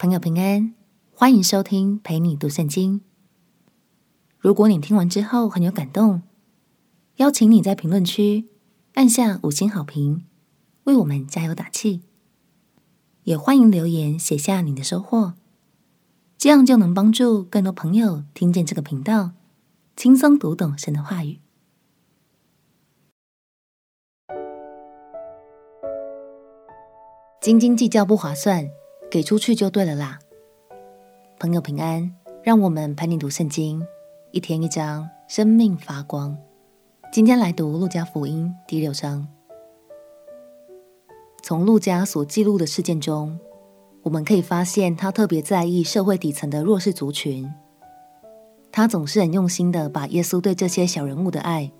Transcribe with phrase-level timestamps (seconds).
[0.00, 0.74] 朋友平安，
[1.12, 3.00] 欢迎收听陪你读圣经。
[4.38, 6.22] 如果你听完之后很有感动，
[7.16, 8.46] 邀请你在评论区
[8.94, 10.24] 按下五星好评，
[10.84, 12.02] 为我们加油打气。
[13.24, 15.34] 也欢迎留言写下你的收获，
[16.36, 19.32] 这样就能帮助更多朋友听见这个频道，
[19.96, 21.40] 轻松读懂神的话语。
[27.40, 28.70] 斤斤计较不划算，
[29.10, 30.18] 给出去就对了啦。
[31.38, 33.82] 朋友平安，让我们陪你读圣经，
[34.32, 36.36] 一天一章，生命发光。
[37.10, 39.26] 今天来读路加福音第六章。
[41.42, 43.40] 从路加所记录的事件中，
[44.02, 47.50] 我们可以发现他特别在意社会底层的弱势族群。
[48.70, 51.72] 他总是很用心的把耶稣对这些小人物的爱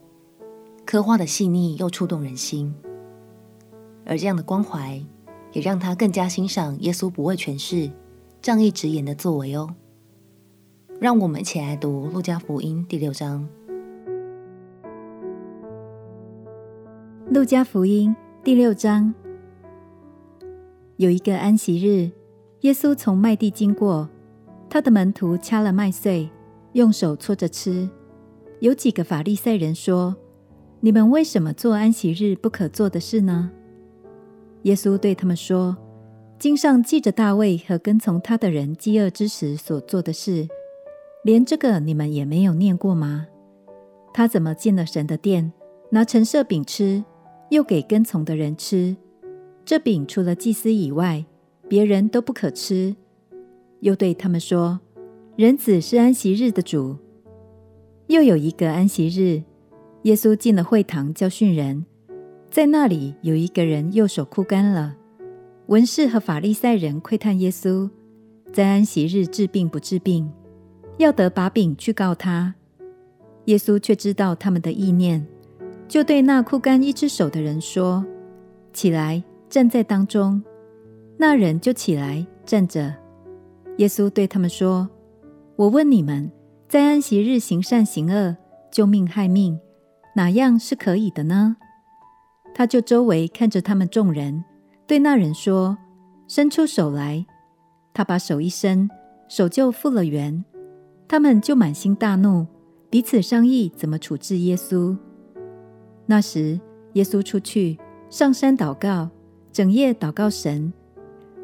[0.87, 2.75] 刻画的细腻又触动人心，
[4.07, 5.05] 而这样的关怀。
[5.53, 7.91] 也让他更加欣赏耶稣不畏权势、
[8.41, 9.75] 仗义直言的作为哦。
[11.01, 13.49] 让我们一起来读《路加福音》第六章。
[17.35, 19.15] 《路加福音》第六章，
[20.97, 22.11] 有一个安息日，
[22.63, 24.09] 耶稣从麦地经过，
[24.71, 26.31] 他的门徒掐了麦穗，
[26.73, 27.89] 用手搓着吃。
[28.61, 30.17] 有几个法利赛人说
[30.81, 33.53] ：“你们为什么做安息日不可做的事呢？”
[34.63, 35.77] 耶稣对他们说
[36.39, 40.49] ：“经上记着大卫和跟从他的人饥饿之时所做的事，
[41.25, 43.27] 连这个你们也没有念过吗？
[44.13, 45.53] 他怎么进了神的殿，
[45.91, 47.05] 拿陈设饼吃，
[47.51, 48.97] 又给跟从的人吃？
[49.65, 51.25] 这饼除了祭司以外，
[51.69, 52.97] 别人都不可吃。
[53.81, 54.81] 又对他们说：
[55.37, 56.97] 人子是安息日的主。
[58.09, 59.43] 又有一个安息日，
[60.03, 61.87] 耶稣进了会堂教训人。”
[62.51, 64.97] 在那里有一个人右手枯干了，
[65.67, 67.89] 文士和法利赛人窥探耶稣，
[68.53, 70.31] 在安息日治病不治病，
[70.97, 72.55] 要得把柄去告他。
[73.45, 75.25] 耶稣却知道他们的意念，
[75.87, 78.05] 就对那枯干一只手的人说
[78.73, 80.43] ：“起来，站在当中。”
[81.19, 82.95] 那人就起来站着。
[83.77, 84.89] 耶稣对他们说
[85.57, 86.31] ：“我问你们，
[86.67, 88.37] 在安息日行善行恶、
[88.71, 89.61] 救命害命，
[90.17, 91.57] 哪样是可以的呢？”
[92.59, 94.43] 他就周围看着他们众人，
[94.85, 95.79] 对那人说
[96.27, 97.25] ：“伸出手来。”
[97.95, 98.91] 他把手一伸，
[99.29, 100.45] 手就复了原。
[101.07, 102.45] 他们就满心大怒，
[102.91, 104.97] 彼此商议怎么处置耶稣。
[106.05, 106.59] 那时，
[106.95, 107.79] 耶稣出去
[108.11, 109.09] 上山祷告，
[109.53, 110.73] 整夜祷告神。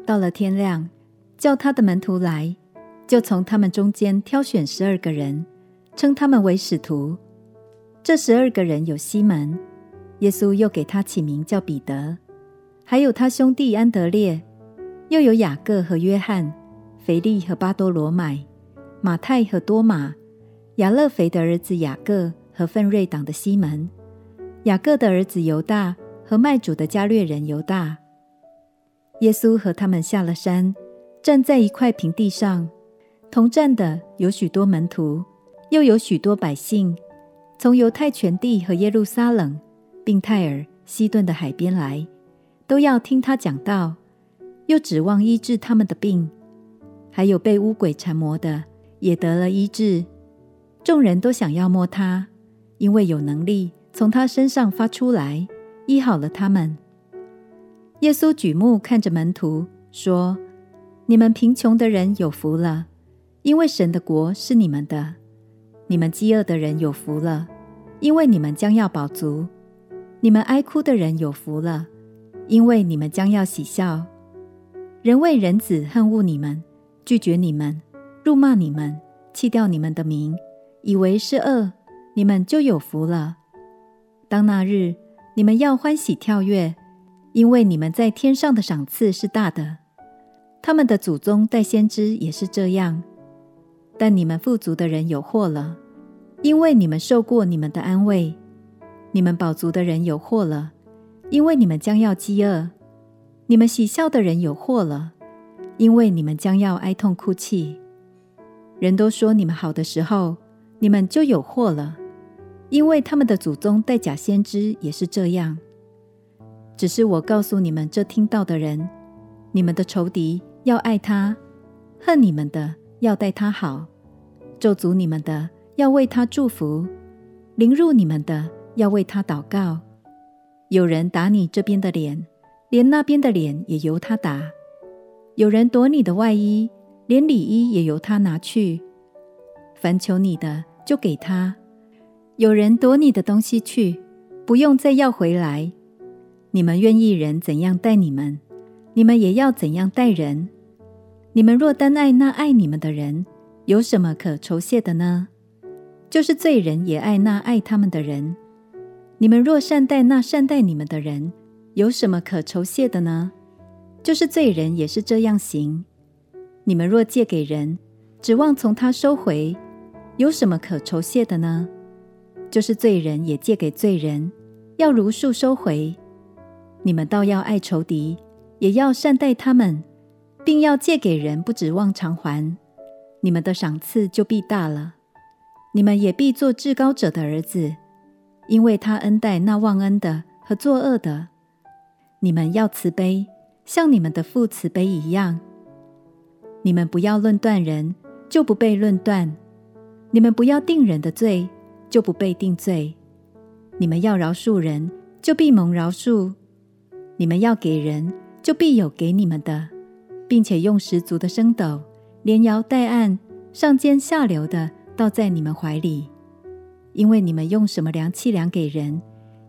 [0.05, 0.89] 到了天亮，
[1.37, 2.53] 叫他的门徒来，
[3.07, 5.45] 就从他们中间挑选十二个人，
[5.95, 7.15] 称他们为使徒。
[8.03, 9.57] 这十二个人有西门。
[10.19, 12.17] 耶稣又给他起名叫彼得，
[12.85, 14.41] 还有他兄弟安德烈，
[15.09, 16.53] 又有雅各和约翰，
[16.99, 18.39] 腓力和巴多罗买，
[19.01, 20.15] 马太和多马，
[20.75, 23.89] 雅勒腓的儿子雅各和奋锐党的西门，
[24.63, 25.95] 雅各的儿子犹大
[26.25, 27.97] 和卖主的加略人犹大。
[29.21, 30.73] 耶稣和他们下了山，
[31.21, 32.69] 站在一块平地上，
[33.29, 35.23] 同站的有许多门徒，
[35.71, 36.97] 又有许多百姓，
[37.59, 39.59] 从犹太全地和耶路撒冷。
[40.05, 42.07] 并泰尔、西顿的海边来，
[42.67, 43.95] 都要听他讲道，
[44.67, 46.29] 又指望医治他们的病。
[47.09, 48.65] 还有被污鬼缠磨的，
[48.99, 50.05] 也得了医治。
[50.83, 52.27] 众人都想要摸他，
[52.77, 55.47] 因为有能力从他身上发出来，
[55.87, 56.77] 医好了他们。
[58.01, 60.37] 耶稣举目看着门徒，说
[61.07, 62.85] ：“你们贫穷的人有福了，
[63.41, 65.15] 因为神的国是你们的；
[65.87, 67.47] 你们饥饿的人有福了，
[68.01, 69.47] 因为你们将要饱足。”
[70.25, 71.85] 你们哀哭的人有福了，
[72.47, 74.03] 因为你们将要喜笑。
[75.03, 76.63] 人为人子恨恶你们，
[77.05, 77.79] 拒绝你们，
[78.23, 78.99] 辱骂你们，
[79.35, 80.35] 弃掉你们的名，
[80.81, 81.73] 以为是恶，
[82.15, 83.37] 你们就有福了。
[84.27, 84.95] 当那日，
[85.35, 86.73] 你们要欢喜跳跃，
[87.33, 89.77] 因为你们在天上的赏赐是大的。
[90.63, 93.03] 他们的祖宗带先知也是这样。
[93.99, 95.77] 但你们富足的人有祸了，
[96.41, 98.33] 因为你们受过你们的安慰。
[99.15, 100.73] 你们饱足的人有祸了，
[101.29, 102.67] 因为你们将要饥饿；
[103.47, 105.13] 你们喜笑的人有祸了，
[105.77, 107.79] 因为你们将要哀痛哭泣。
[108.77, 110.35] 人都说你们好的时候，
[110.79, 111.95] 你们就有祸了，
[112.67, 115.57] 因为他们的祖宗带假先知也是这样。
[116.75, 118.89] 只是我告诉你们这听到的人，
[119.53, 121.37] 你们的仇敌要爱他，
[122.01, 123.85] 恨你们的要待他好，
[124.59, 126.85] 咒诅你们的要为他祝福，
[127.55, 128.51] 凌辱你们的。
[128.75, 129.79] 要为他祷告。
[130.69, 132.25] 有人打你这边的脸，
[132.69, 134.41] 连那边的脸也由他打。
[135.35, 136.69] 有人夺你的外衣，
[137.07, 138.81] 连里衣也由他拿去。
[139.75, 141.55] 凡求你的，就给他。
[142.37, 144.01] 有人夺你的东西去，
[144.45, 145.71] 不用再要回来。
[146.51, 148.39] 你们愿意人怎样待你们，
[148.93, 150.49] 你们也要怎样待人。
[151.33, 153.25] 你们若单爱那爱你们的人，
[153.65, 155.27] 有什么可酬谢的呢？
[156.09, 158.35] 就是罪人也爱那爱他们的人。
[159.17, 161.31] 你们若善待那善待你们的人，
[161.73, 163.31] 有什么可酬谢的呢？
[164.03, 165.85] 就是罪人也是这样行。
[166.65, 167.79] 你们若借给人，
[168.21, 169.55] 指望从他收回，
[170.17, 171.67] 有什么可酬谢的呢？
[172.51, 174.31] 就是罪人也借给罪人，
[174.77, 175.95] 要如数收回。
[176.83, 178.17] 你们倒要爱仇敌，
[178.59, 179.83] 也要善待他们，
[180.43, 182.57] 并要借给人，不指望偿还。
[183.21, 184.95] 你们的赏赐就必大了。
[185.73, 187.75] 你们也必做至高者的儿子，
[188.47, 191.27] 因为他恩待那忘恩的和作恶的。
[192.19, 193.25] 你们要慈悲，
[193.65, 195.39] 像你们的父慈悲一样。
[196.61, 197.95] 你们不要论断人，
[198.29, 199.29] 就不被论断；
[200.11, 201.47] 你们不要定人的罪，
[201.89, 202.95] 就不被定罪。
[203.77, 204.89] 你们要饶恕人，
[205.21, 206.33] 就必蒙饶恕；
[207.17, 209.69] 你们要给人，就必有给你们的，
[210.27, 211.81] 并且用十足的升斗，
[212.23, 213.19] 连摇带按，
[213.53, 214.71] 上尖下流的。
[214.97, 216.09] 倒在你们怀里，
[216.95, 219.01] 因为你们用什么量器量给人，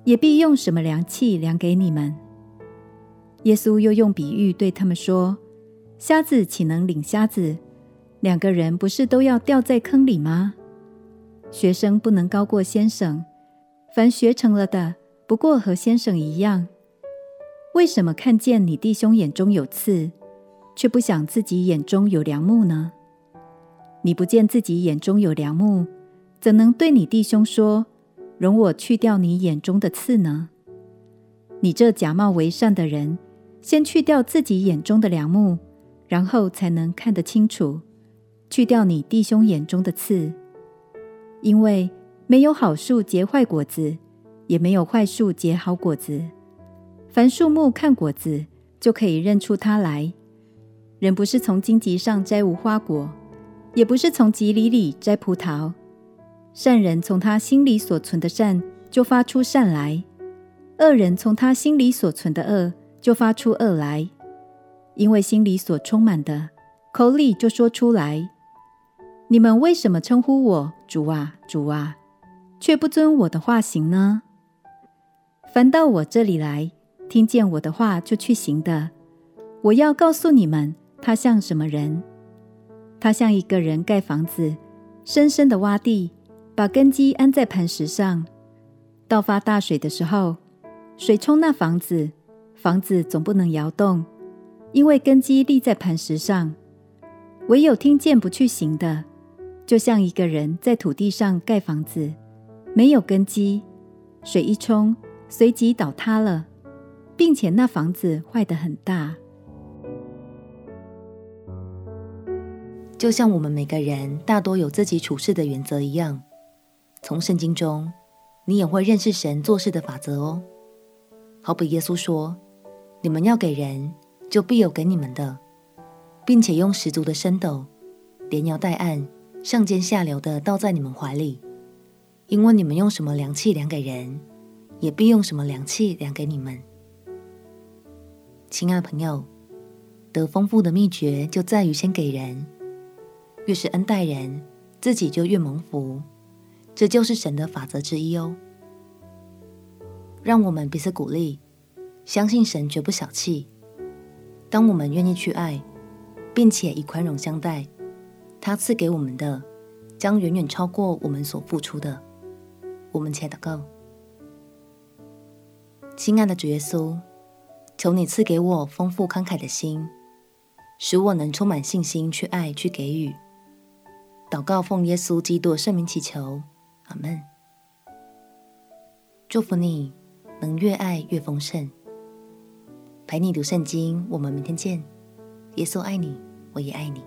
[0.05, 2.15] 也必用什么量器量给你们。
[3.45, 5.39] 耶稣又用比喻对他们说
[5.97, 7.57] ：“瞎子岂能领瞎子？
[8.19, 10.55] 两个人不是都要掉在坑里吗？
[11.53, 13.25] 学生不能高过先生，
[13.95, 14.97] 凡学成了的，
[15.29, 16.67] 不过和先生一样。
[17.75, 20.11] 为什么看见你弟兄眼中有刺，
[20.75, 22.91] 却不想自己眼中有梁木呢？”
[24.03, 25.87] 你不见自己眼中有梁木，
[26.47, 27.87] 怎能对你弟兄说
[28.39, 30.49] ：“容我去掉你眼中的刺呢？”
[31.59, 33.19] 你这假冒为善的人，
[33.61, 35.59] 先去掉自己眼中的梁木，
[36.07, 37.81] 然后才能看得清楚，
[38.49, 40.33] 去掉你弟兄眼中的刺。
[41.43, 41.91] 因为
[42.29, 43.97] 没有好树结坏果子，
[44.47, 46.23] 也没有坏树结好果子。
[47.09, 48.47] 凡树木看果子，
[48.79, 50.13] 就可以认出它来。
[51.01, 53.11] 人不是从荆棘上摘无花果。
[53.75, 55.73] 也不是从蒺藜里摘葡萄。
[56.59, 60.03] 善人从他心里所存的善就发出善来，
[60.79, 64.09] 恶人从他心里所存的恶就发出恶来。
[64.95, 66.49] 因为心里所充满的，
[66.95, 68.31] 口里就说出来。
[69.29, 71.99] 你们为什么称呼我主啊，主啊，
[72.59, 74.23] 却不遵我的话行呢？
[75.53, 76.71] 凡到我这里来，
[77.07, 78.89] 听见我的话就去行的，
[79.61, 82.03] 我要告诉你们，他像什么人？
[82.99, 84.57] 他像一个人盖房子，
[85.05, 86.13] 深深的挖地，
[86.57, 88.27] 把根基安在磐石上。
[89.07, 90.37] 到发大水的时候，
[90.97, 92.11] 水冲那房子，
[92.55, 94.03] 房子总不能摇动，
[94.73, 96.55] 因为根基立在磐石上。
[97.49, 99.05] 唯有听见不去行的，
[99.67, 102.11] 就像一个人在土地上盖房子，
[102.75, 103.63] 没有根基，
[104.25, 104.97] 水一冲，
[105.29, 106.47] 随即倒塌了，
[107.19, 109.15] 并且那房子坏得很大。
[112.97, 116.23] 就像我们每个人大多有自己处事的原则一样，
[117.07, 117.93] 从圣经中，
[118.47, 120.43] 你也会认识神做事的法则哦。
[121.41, 122.37] 好比耶稣说
[123.01, 123.95] ：“你们要给人，
[124.29, 125.39] 就必有给你们的，
[126.27, 127.65] 并且用十足的升斗，
[128.29, 129.07] 连摇带按，
[129.45, 131.41] 上尖下流的倒在你们怀里，
[132.27, 134.19] 因为你们用什么量器量给人，
[134.81, 136.61] 也必用什么量器量给你们。”
[138.51, 139.23] 亲爱的朋友，
[140.11, 142.45] 得丰富的秘诀就在于先给人。
[143.47, 144.43] 越是恩待人，
[144.81, 146.03] 自己就越蒙福，
[146.77, 148.37] 这就是神的法则之一哦。
[150.23, 151.41] 让我们彼此鼓励，
[152.05, 153.49] 相信神绝不小气。
[154.51, 155.63] 当我们愿意去爱，
[156.35, 157.67] 并且以宽容相待，
[158.43, 159.43] 他赐给我们的
[159.99, 162.03] 将远远超过我们所付出的。
[162.93, 163.63] 我们且祷告：
[165.97, 166.99] 亲爱的主耶稣，
[167.79, 169.89] 求你赐给我丰富慷慨的心，
[170.79, 173.15] 使我能充满信心去爱，去给予。
[174.31, 176.43] 祷告奉耶稣基督圣名祈求，
[176.89, 177.21] 阿门。
[179.29, 179.93] 祝福你
[180.41, 181.71] 能越爱越丰盛。
[183.07, 184.83] 陪你读圣经，我们明天见。
[185.57, 186.21] 耶稣爱你，
[186.53, 187.05] 我也爱你。